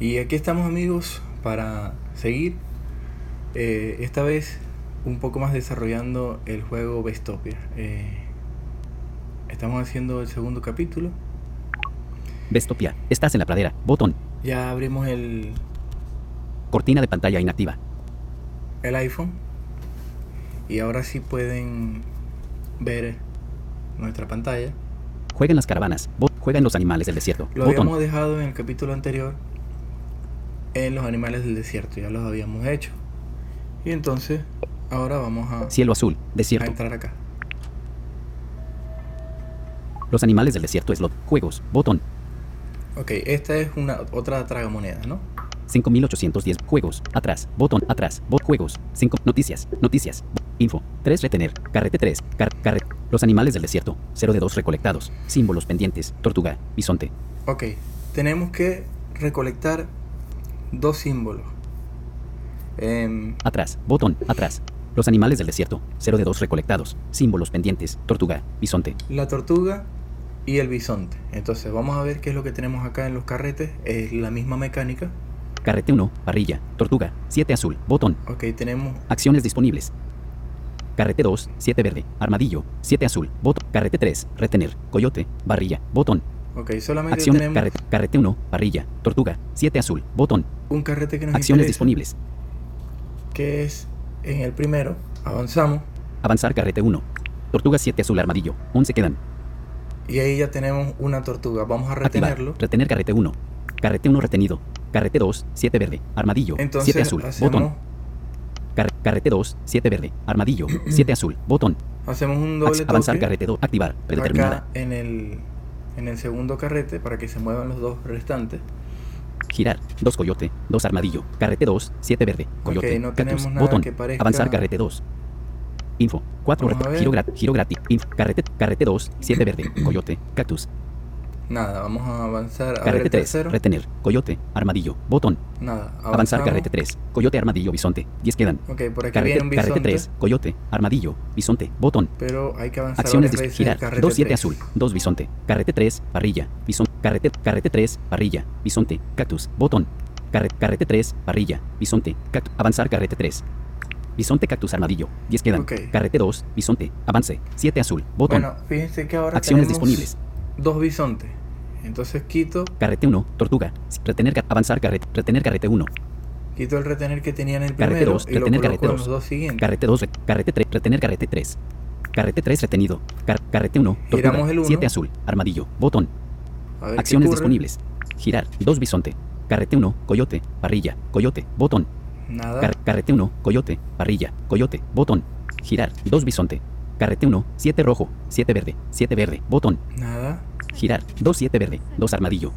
Y 0.00 0.16
aquí 0.16 0.34
estamos 0.34 0.66
amigos 0.66 1.20
para 1.42 1.92
seguir, 2.14 2.54
eh, 3.54 3.98
esta 4.00 4.22
vez 4.22 4.58
un 5.04 5.18
poco 5.18 5.40
más 5.40 5.52
desarrollando 5.52 6.40
el 6.46 6.62
juego 6.62 7.02
Bestopia. 7.02 7.58
Eh, 7.76 8.16
estamos 9.50 9.82
haciendo 9.82 10.22
el 10.22 10.28
segundo 10.28 10.62
capítulo. 10.62 11.10
Bestopia. 12.48 12.94
Estás 13.10 13.34
en 13.34 13.40
la 13.40 13.44
pradera. 13.44 13.74
Botón. 13.84 14.14
Ya 14.42 14.70
abrimos 14.70 15.06
el, 15.06 15.52
Cortina 16.70 17.02
de 17.02 17.08
pantalla 17.08 17.38
inactiva. 17.38 17.76
el 18.82 18.96
iPhone 18.96 19.32
y 20.66 20.78
ahora 20.78 21.04
sí 21.04 21.20
pueden 21.20 22.00
ver 22.78 23.16
nuestra 23.98 24.26
pantalla. 24.26 24.72
Juega 25.34 25.52
en 25.52 25.56
las 25.56 25.66
caravanas. 25.66 26.08
Juega 26.38 26.56
en 26.56 26.64
los 26.64 26.74
animales 26.74 27.04
del 27.04 27.16
desierto. 27.16 27.50
Lo 27.54 27.66
Botón. 27.66 27.80
habíamos 27.82 28.00
dejado 28.00 28.40
en 28.40 28.48
el 28.48 28.54
capítulo 28.54 28.94
anterior 28.94 29.34
en 30.74 30.94
los 30.94 31.04
animales 31.04 31.44
del 31.44 31.54
desierto, 31.54 32.00
ya 32.00 32.10
los 32.10 32.24
habíamos 32.24 32.66
hecho. 32.66 32.90
Y 33.84 33.90
entonces 33.92 34.40
ahora 34.90 35.18
vamos 35.18 35.50
a, 35.52 35.70
Cielo 35.70 35.92
azul. 35.92 36.16
a 36.32 36.36
Desierto. 36.36 36.70
entrar 36.70 36.92
acá. 36.92 37.12
Los 40.10 40.22
animales 40.22 40.54
del 40.54 40.62
desierto. 40.62 40.94
Slot. 40.94 41.12
Juegos. 41.26 41.62
Botón. 41.72 42.00
Ok, 42.96 43.12
esta 43.26 43.56
es 43.56 43.70
una 43.76 44.00
otra 44.12 44.44
tragamoneda, 44.46 45.00
¿no? 45.06 45.20
5810. 45.66 46.56
Juegos. 46.66 47.02
Atrás. 47.12 47.48
Botón. 47.56 47.82
Atrás. 47.88 48.22
Bot. 48.28 48.42
Juegos. 48.42 48.80
5. 48.94 49.18
Noticias. 49.24 49.68
Noticias. 49.80 50.24
Info. 50.58 50.82
3. 51.04 51.22
Retener. 51.22 51.52
Carrete 51.72 51.96
3. 51.98 52.22
Car 52.36 52.48
carre- 52.62 52.84
Los 53.12 53.22
animales 53.22 53.54
del 53.54 53.62
desierto. 53.62 53.96
0 54.14 54.32
de 54.32 54.40
2 54.40 54.56
recolectados. 54.56 55.12
Símbolos 55.28 55.64
pendientes. 55.64 56.12
Tortuga. 56.22 56.58
Bisonte. 56.76 57.12
Ok, 57.46 57.64
tenemos 58.12 58.50
que 58.50 58.84
recolectar 59.14 59.86
dos 60.72 60.98
símbolos. 60.98 61.46
Em, 62.78 63.34
Atrás. 63.44 63.78
Botón. 63.86 64.16
Atrás. 64.28 64.62
Los 64.96 65.06
animales 65.08 65.38
del 65.38 65.46
desierto. 65.46 65.80
0 65.98 66.18
de 66.18 66.24
2 66.24 66.40
recolectados. 66.40 66.96
Símbolos 67.10 67.50
pendientes. 67.50 67.98
Tortuga. 68.06 68.42
Bisonte. 68.60 68.96
la 69.08 69.28
tortuga 69.28 69.84
y 70.46 70.58
el 70.58 70.68
bisonte. 70.68 71.16
Entonces 71.32 71.72
vamos 71.72 71.96
a 71.96 72.02
ver 72.02 72.20
qué 72.20 72.30
es 72.30 72.34
lo 72.34 72.42
que 72.42 72.52
tenemos 72.52 72.84
acá 72.84 73.06
en 73.06 73.14
los 73.14 73.24
carretes. 73.24 73.70
Es 73.84 74.12
la 74.12 74.30
misma 74.30 74.56
mecánica. 74.56 75.10
Carrete 75.62 75.92
1. 75.92 76.10
Parrilla. 76.24 76.60
Tortuga. 76.76 77.12
7 77.28 77.52
azul. 77.52 77.76
Botón. 77.86 78.16
Ok, 78.28 78.44
tenemos 78.56 78.96
Acciones 79.08 79.42
disponibles. 79.42 79.92
Carrete 80.96 81.22
2, 81.22 81.50
7 81.56 81.82
verde. 81.82 82.04
Armadillo, 82.18 82.64
7 82.82 83.06
azul. 83.06 83.30
Botón. 83.42 83.68
Carrete 83.72 83.96
3, 83.96 84.26
retener. 84.36 84.76
Coyote, 84.90 85.26
barrilla. 85.46 85.80
Botón. 85.94 86.22
Ok, 86.56 86.72
solamente 86.80 87.14
Acciones. 87.14 87.40
tenemos 87.40 87.54
Carrete, 87.54 87.78
carrete 87.90 88.18
1, 88.18 88.36
parrilla. 88.50 88.86
Tortuga, 89.02 89.38
7 89.54 89.78
azul. 89.78 90.02
Botón. 90.16 90.44
un 90.68 90.82
carrete 90.82 91.18
que 91.18 91.26
nos 91.26 91.34
Acciones 91.36 91.62
interesa, 91.64 91.68
disponibles. 91.68 92.16
que 93.34 93.64
es 93.64 93.86
en 94.22 94.40
el 94.42 94.52
primero. 94.52 94.96
Avanzamos 95.24 95.80
Avanzar 96.22 96.54
carrete 96.54 96.82
1. 96.82 97.00
Tortuga 97.52 97.78
7 97.78 98.02
azul 98.02 98.18
armadillo. 98.18 98.54
11 98.74 98.92
quedan. 98.94 99.16
y 100.08 100.18
ahí 100.18 100.38
ya 100.38 100.50
tenemos 100.50 100.94
una 100.98 101.22
tortuga. 101.22 101.64
Vamos 101.64 101.88
a 101.88 101.92
Activar. 101.92 102.12
retenerlo. 102.30 102.54
Retener 102.58 102.88
carrete 102.88 103.12
1. 103.12 103.32
Carrete 103.80 104.08
1 104.08 104.20
retenido. 104.20 104.60
Carrete 104.92 105.18
2, 105.20 105.46
7 105.54 105.78
verde. 105.78 106.00
Armadillo, 106.16 106.56
Entonces 106.58 106.86
7 106.92 107.02
azul. 107.02 107.24
hacemos, 107.24 107.52
Botón. 107.52 107.74
Car- 108.74 108.90
carrete 109.02 109.30
2, 109.30 109.56
7 109.64 109.88
verde. 109.88 110.12
Armadillo, 110.26 110.66
7 110.88 111.12
azul. 111.12 111.36
Botón. 111.46 111.76
hacemos 112.06 112.36
un 112.38 112.58
doble 112.58 112.72
Ac- 112.84 112.88
avanzar 112.88 113.14
toque 113.14 113.20
carrete 113.24 113.46
2. 113.46 113.58
Activar. 113.62 113.94
Predeterminada. 114.06 114.56
acá 114.56 114.66
en 114.74 114.92
el, 114.92 115.38
en 115.96 116.08
el 116.08 116.18
segundo 116.18 116.56
carrete 116.58 117.00
para 117.00 117.18
que 117.18 117.28
se 117.28 117.38
muevan 117.38 117.68
los 117.68 117.80
dos 117.80 117.98
restantes. 118.04 118.60
Girar. 119.48 119.78
2 120.00 120.16
coyote. 120.16 120.50
2 120.68 120.84
armadillo. 120.84 121.24
Carrete 121.38 121.64
2. 121.66 121.92
7 122.00 122.24
verde. 122.24 122.46
Coyote. 122.62 122.98
no 122.98 123.08
cactus, 123.08 123.16
tenemos 123.24 123.46
nada 123.46 123.60
botón. 123.60 123.80
que 123.82 123.92
parezca- 123.92 124.22
Avanzar 124.22 124.50
carrete 124.50 124.76
2. 124.78 125.02
Info. 125.98 126.22
4 126.44 126.68
Vamos 126.68 126.86
a 126.86 126.90
ver. 126.90 126.98
Giro, 126.98 127.10
grat- 127.10 127.34
giro 127.34 127.52
gratis. 127.52 127.78
Info. 127.88 128.08
Carrete, 128.10 128.44
carrete 128.58 128.84
2. 128.84 129.10
7 129.20 129.44
verde. 129.44 129.72
Coyote. 129.84 130.18
Cactus. 130.34 130.68
Nada, 131.50 131.82
vamos 131.82 132.02
a 132.08 132.24
avanzar 132.26 132.78
a 132.80 132.84
Carrete 132.84 133.04
el 133.06 133.10
3. 133.10 133.22
tercero. 133.22 133.50
Retener. 133.50 133.84
Coyote. 134.02 134.38
Armadillo. 134.54 134.96
Botón. 135.08 135.36
Nada, 135.60 135.88
Avanzar 135.98 136.14
avanzamos. 136.14 136.46
carrete 136.46 136.70
3. 136.70 136.98
Coyote. 137.12 137.38
Armadillo. 137.38 137.72
Bisonte. 137.72 138.06
10 138.22 138.36
quedan. 138.36 138.60
Ok, 138.68 138.82
por 138.94 139.06
aquí 139.06 139.12
Carrete, 139.14 139.22
viene 139.24 139.42
un 139.42 139.50
bisonte, 139.50 139.68
carrete 139.70 139.80
3. 139.88 140.10
Coyote. 140.20 140.54
Armadillo. 140.70 141.16
Bisonte. 141.34 141.72
Botón. 141.80 142.08
pero 142.18 142.54
hay 142.56 142.70
que 142.70 142.78
avanzar 142.78 143.04
Acciones 143.04 143.32
de 143.32 143.50
girar. 143.50 143.74
el 143.74 143.80
carrete 143.80 144.00
2 144.00 144.14
7 144.14 144.28
tres. 144.28 144.40
azul. 144.40 144.56
2 144.76 144.92
bisonte. 144.92 145.28
Carrete 145.48 145.72
3. 145.72 146.02
Parrilla. 146.12 146.48
Bisonte. 146.68 146.92
Carrete, 147.02 147.30
carrete 147.42 147.68
3. 147.68 147.98
Parrilla. 148.08 148.44
Bisonte. 148.62 149.00
Cactus. 149.16 149.50
Botón. 149.58 149.86
Carrete, 150.30 150.54
carrete 150.56 150.86
3. 150.86 151.16
Parrilla. 151.24 151.60
Bisonte. 151.80 152.14
Cactus. 152.30 152.54
Avanzar 152.58 152.88
carrete 152.88 153.16
3. 153.16 153.42
Bisonte 154.16 154.46
cactus 154.46 154.72
armadillo. 154.74 155.08
10 155.30 155.42
quedan. 155.42 155.60
Ok. 155.62 155.72
Carrete 155.90 156.18
2. 156.18 156.44
Bisonte. 156.54 156.92
Avance. 157.06 157.40
7 157.56 157.80
azul. 157.80 158.04
Botón. 158.16 158.42
Bueno, 158.42 158.56
fíjense 158.68 159.08
que 159.08 159.16
ahora 159.16 159.36
Acciones 159.38 159.66
tenemos 159.66 159.80
disponibles. 159.82 160.16
Dos 160.62 160.80
bisontes. 160.80 161.28
Entonces 161.84 162.22
quito, 162.24 162.64
Carrete 162.78 163.06
1. 163.06 163.26
Tortuga. 163.36 163.72
Retener. 164.04 164.44
Avanzar 164.48 164.80
carrete. 164.80 165.06
Retener 165.14 165.42
carrete 165.42 165.66
1. 165.68 165.84
quito 166.56 166.76
el 166.76 166.84
retener 166.84 167.22
que 167.22 167.32
tenía 167.32 167.56
en 167.56 167.62
el 167.62 167.74
Carrete 167.74 167.86
primero 168.00 168.12
dos, 168.12 168.26
y 168.28 168.34
lo 168.34 168.40
retener 168.40 168.60
coloco 168.60 168.68
carrete 168.80 168.86
en 168.86 168.90
dos. 168.92 169.00
los 169.00 169.08
dos 169.08 169.24
siguientes. 169.24 169.60
Carrete 169.60 169.86
2. 169.86 170.04
Carrete 170.26 170.52
3. 170.52 170.66
Retener 170.70 171.00
carrete 171.00 171.26
3. 171.26 171.58
Carrete 172.12 172.42
3 172.42 172.62
retenido. 172.62 173.00
Car- 173.26 173.40
carrete 173.50 173.78
1. 173.78 173.96
Tortuga. 174.10 174.16
Giramos 174.30 174.50
el 174.50 174.58
uno. 174.58 174.66
7 174.68 174.86
azul. 174.86 175.10
Armadillo. 175.26 175.66
Botón. 175.78 176.08
Acciones 176.96 177.30
disponibles. 177.30 177.78
Girar. 178.18 178.46
2 178.60 178.78
bisonte. 178.78 179.14
Carrete 179.48 179.76
1. 179.76 179.94
Coyote. 180.06 180.42
Parrilla. 180.60 180.96
Coyote. 181.12 181.46
Botón. 181.56 181.86
Nada. 182.28 182.60
Car- 182.60 182.76
carrete 182.84 183.12
1, 183.12 183.28
coyote, 183.42 183.80
parrilla, 183.96 184.32
coyote, 184.46 184.80
botón. 184.94 185.24
Girar, 185.64 185.90
2 186.04 186.24
bisonte. 186.24 186.62
Carrete 186.96 187.26
1, 187.26 187.44
7 187.56 187.82
rojo, 187.82 188.08
7 188.28 188.52
verde, 188.54 188.76
7 188.90 189.16
verde, 189.16 189.42
botón. 189.50 189.80
Nada. 189.96 190.40
Girar, 190.80 191.02
2 191.20 191.36
7 191.36 191.58
verde, 191.58 191.78
2 191.98 192.14
armadillo. 192.14 192.52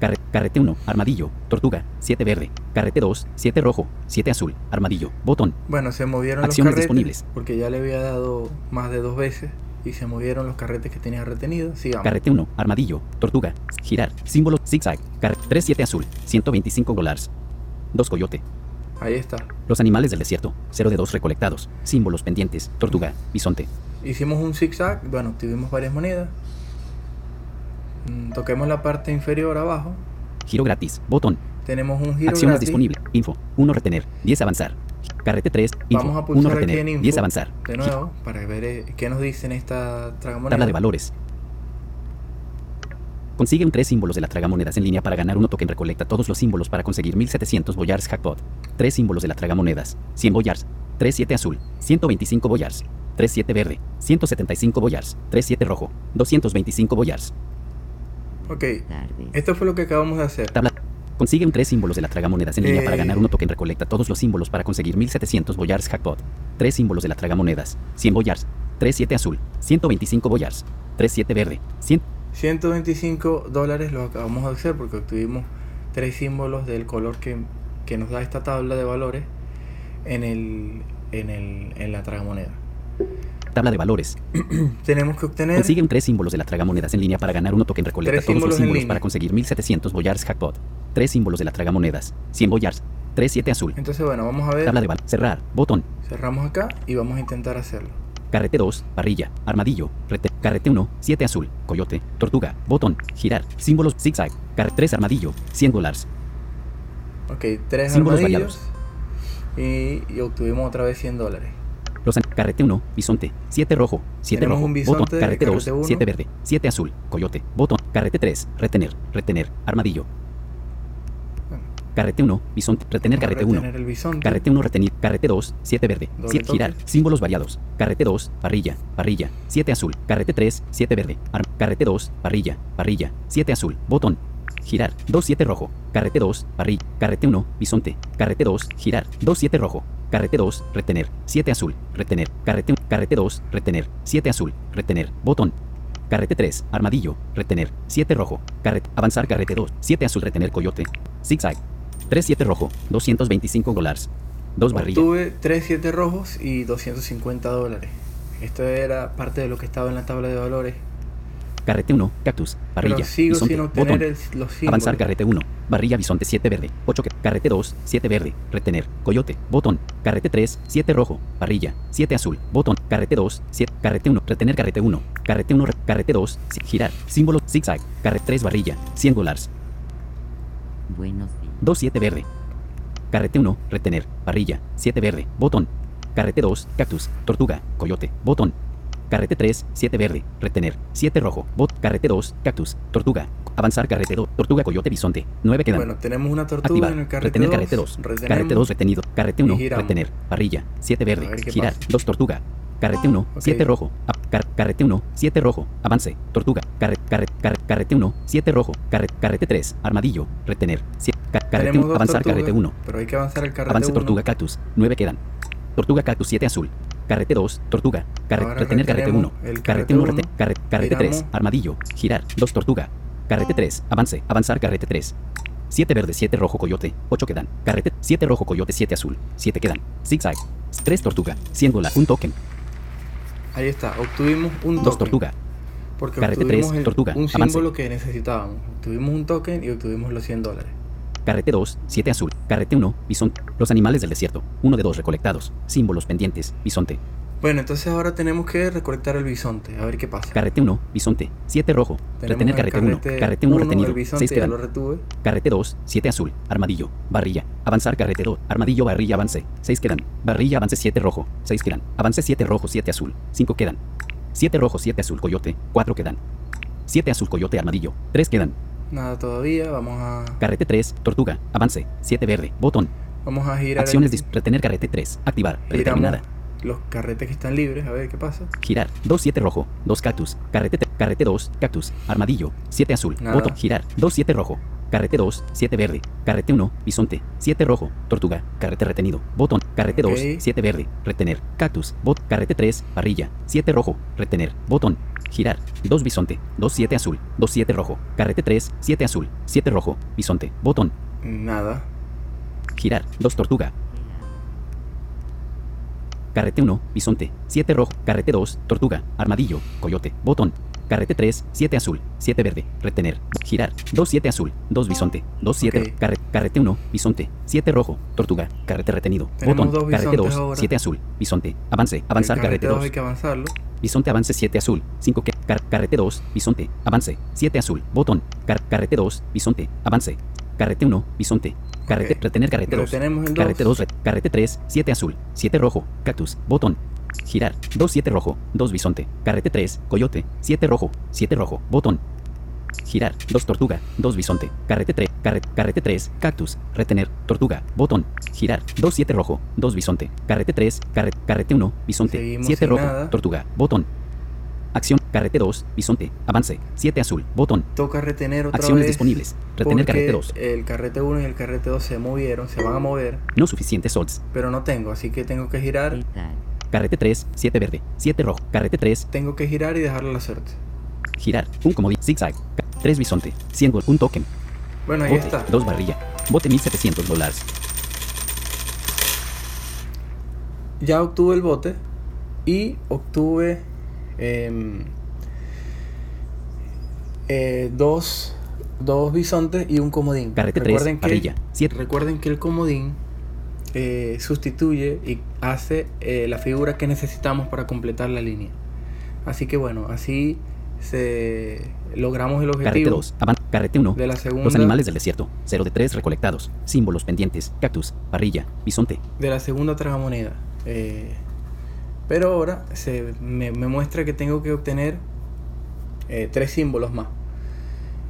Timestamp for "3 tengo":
368.78-369.36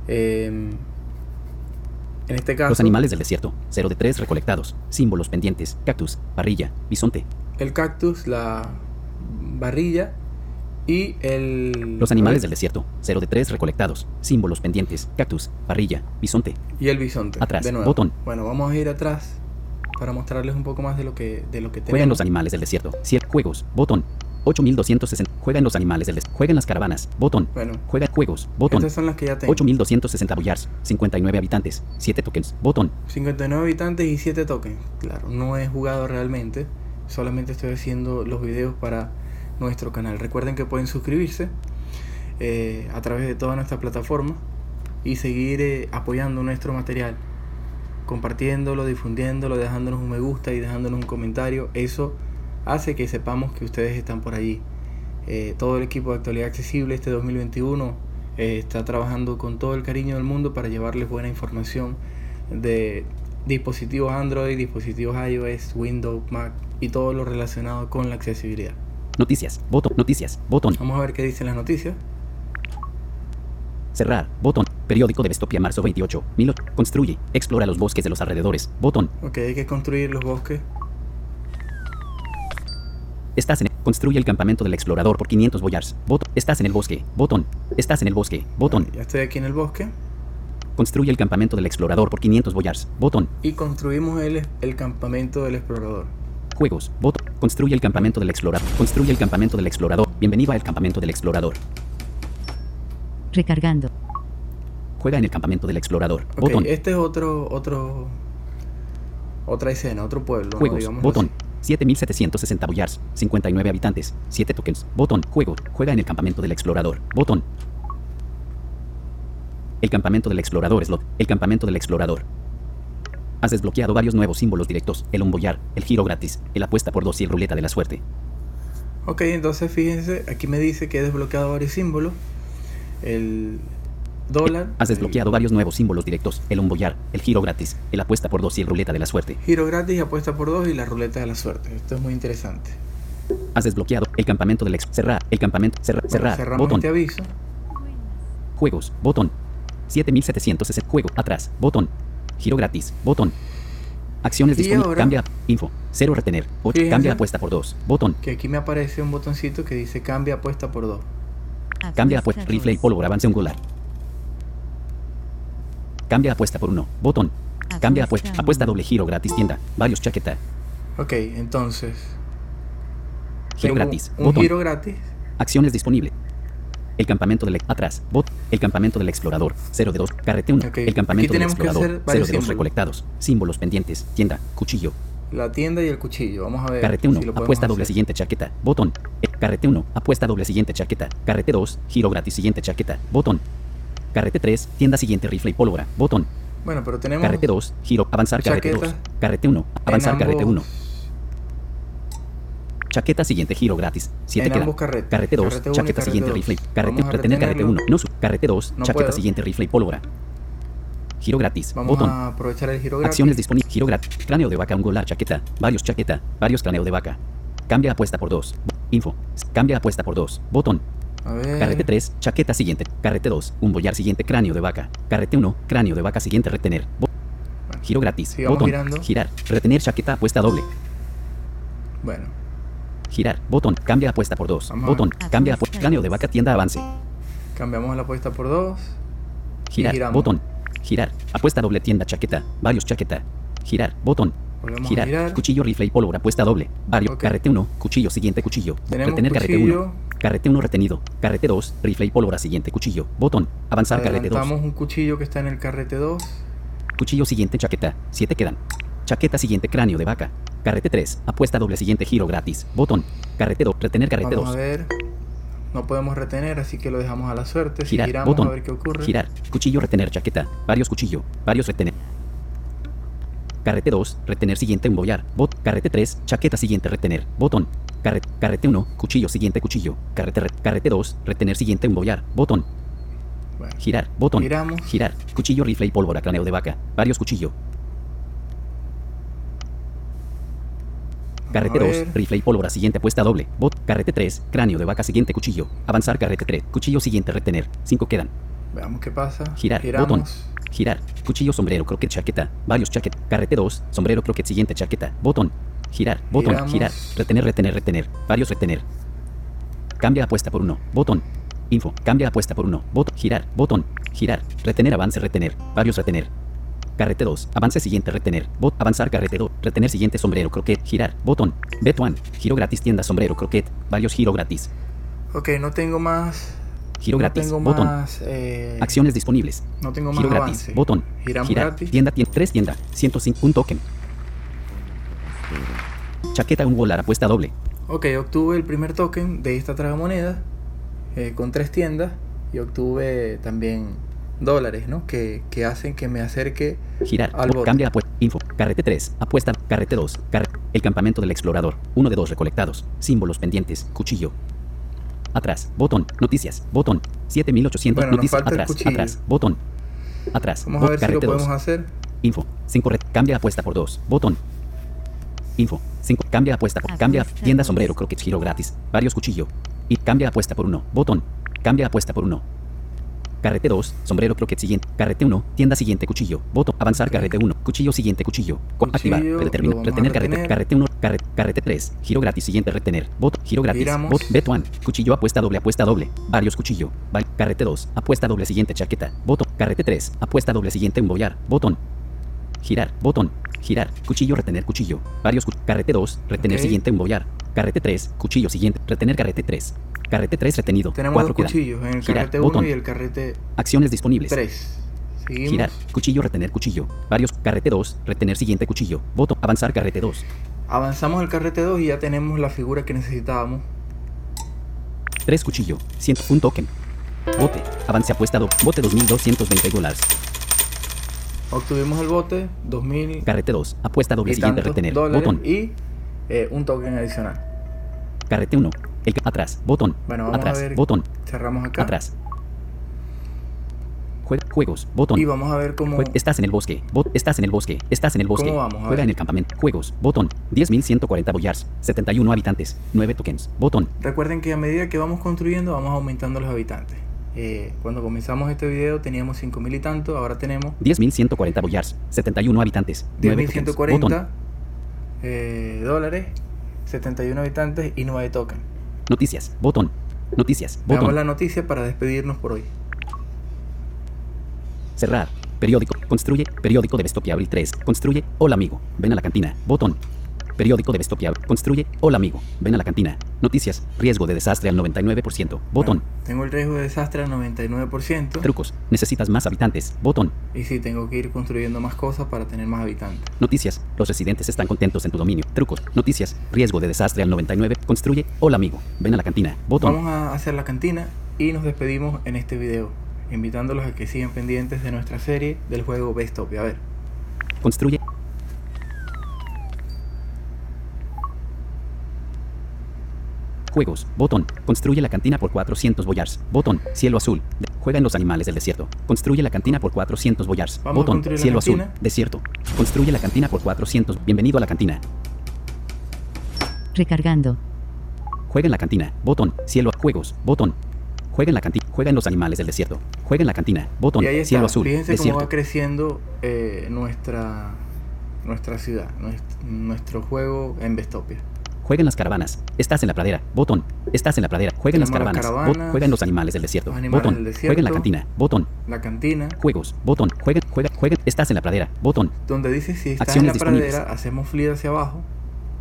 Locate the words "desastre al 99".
474.34-475.60, 476.82-478.40, 486.88-487.76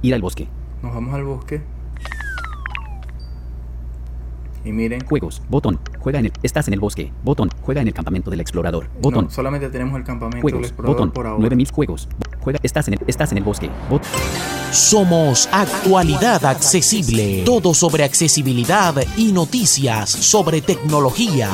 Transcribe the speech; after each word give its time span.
Ir 0.02 0.14
al 0.16 0.22
bosque. 0.22 0.48
nos 0.82 0.94
vamos 0.94 1.14
al 1.14 1.24
bosque. 1.24 1.62
Y 4.64 4.72
miren, 4.72 5.04
Juegos. 5.06 5.42
Botón. 5.50 5.80
Juega 6.00 6.20
en 6.20 6.26
el. 6.28 6.34
Estás 6.44 6.68
en 6.68 6.76
el 6.76 6.80
bosque. 6.80 7.12
Botón. 7.24 7.50
Juega 7.62 7.82
en 7.82 7.88
el 7.88 7.94
campamento 7.96 8.30
del 8.30 8.42
explorador. 8.42 8.88
Botón. 9.02 9.26
no, 9.26 9.30
solamente 9.32 9.70
tenemos 9.70 9.98
el 9.98 10.04
campamento 10.04 10.36
del 10.38 10.42
Juegos. 10.44 10.62
explorador 10.68 10.96
Botón. 10.98 11.12
por 11.12 11.26
ahora. 11.26 11.42
9000 11.42 11.72
juegos. 11.72 12.08
Estás 12.64 12.88
en 13.32 13.38
el. 13.38 13.44
Bosque. 13.44 13.70
Somos 14.72 15.50
Actualidad 15.52 16.46
Accesible. 16.46 17.44
Todo 17.46 17.74
sobre 17.74 18.04
accesibilidad 18.04 18.96
y 19.18 19.32
noticias 19.32 20.10
sobre 20.10 20.62
tecnología. 20.62 21.50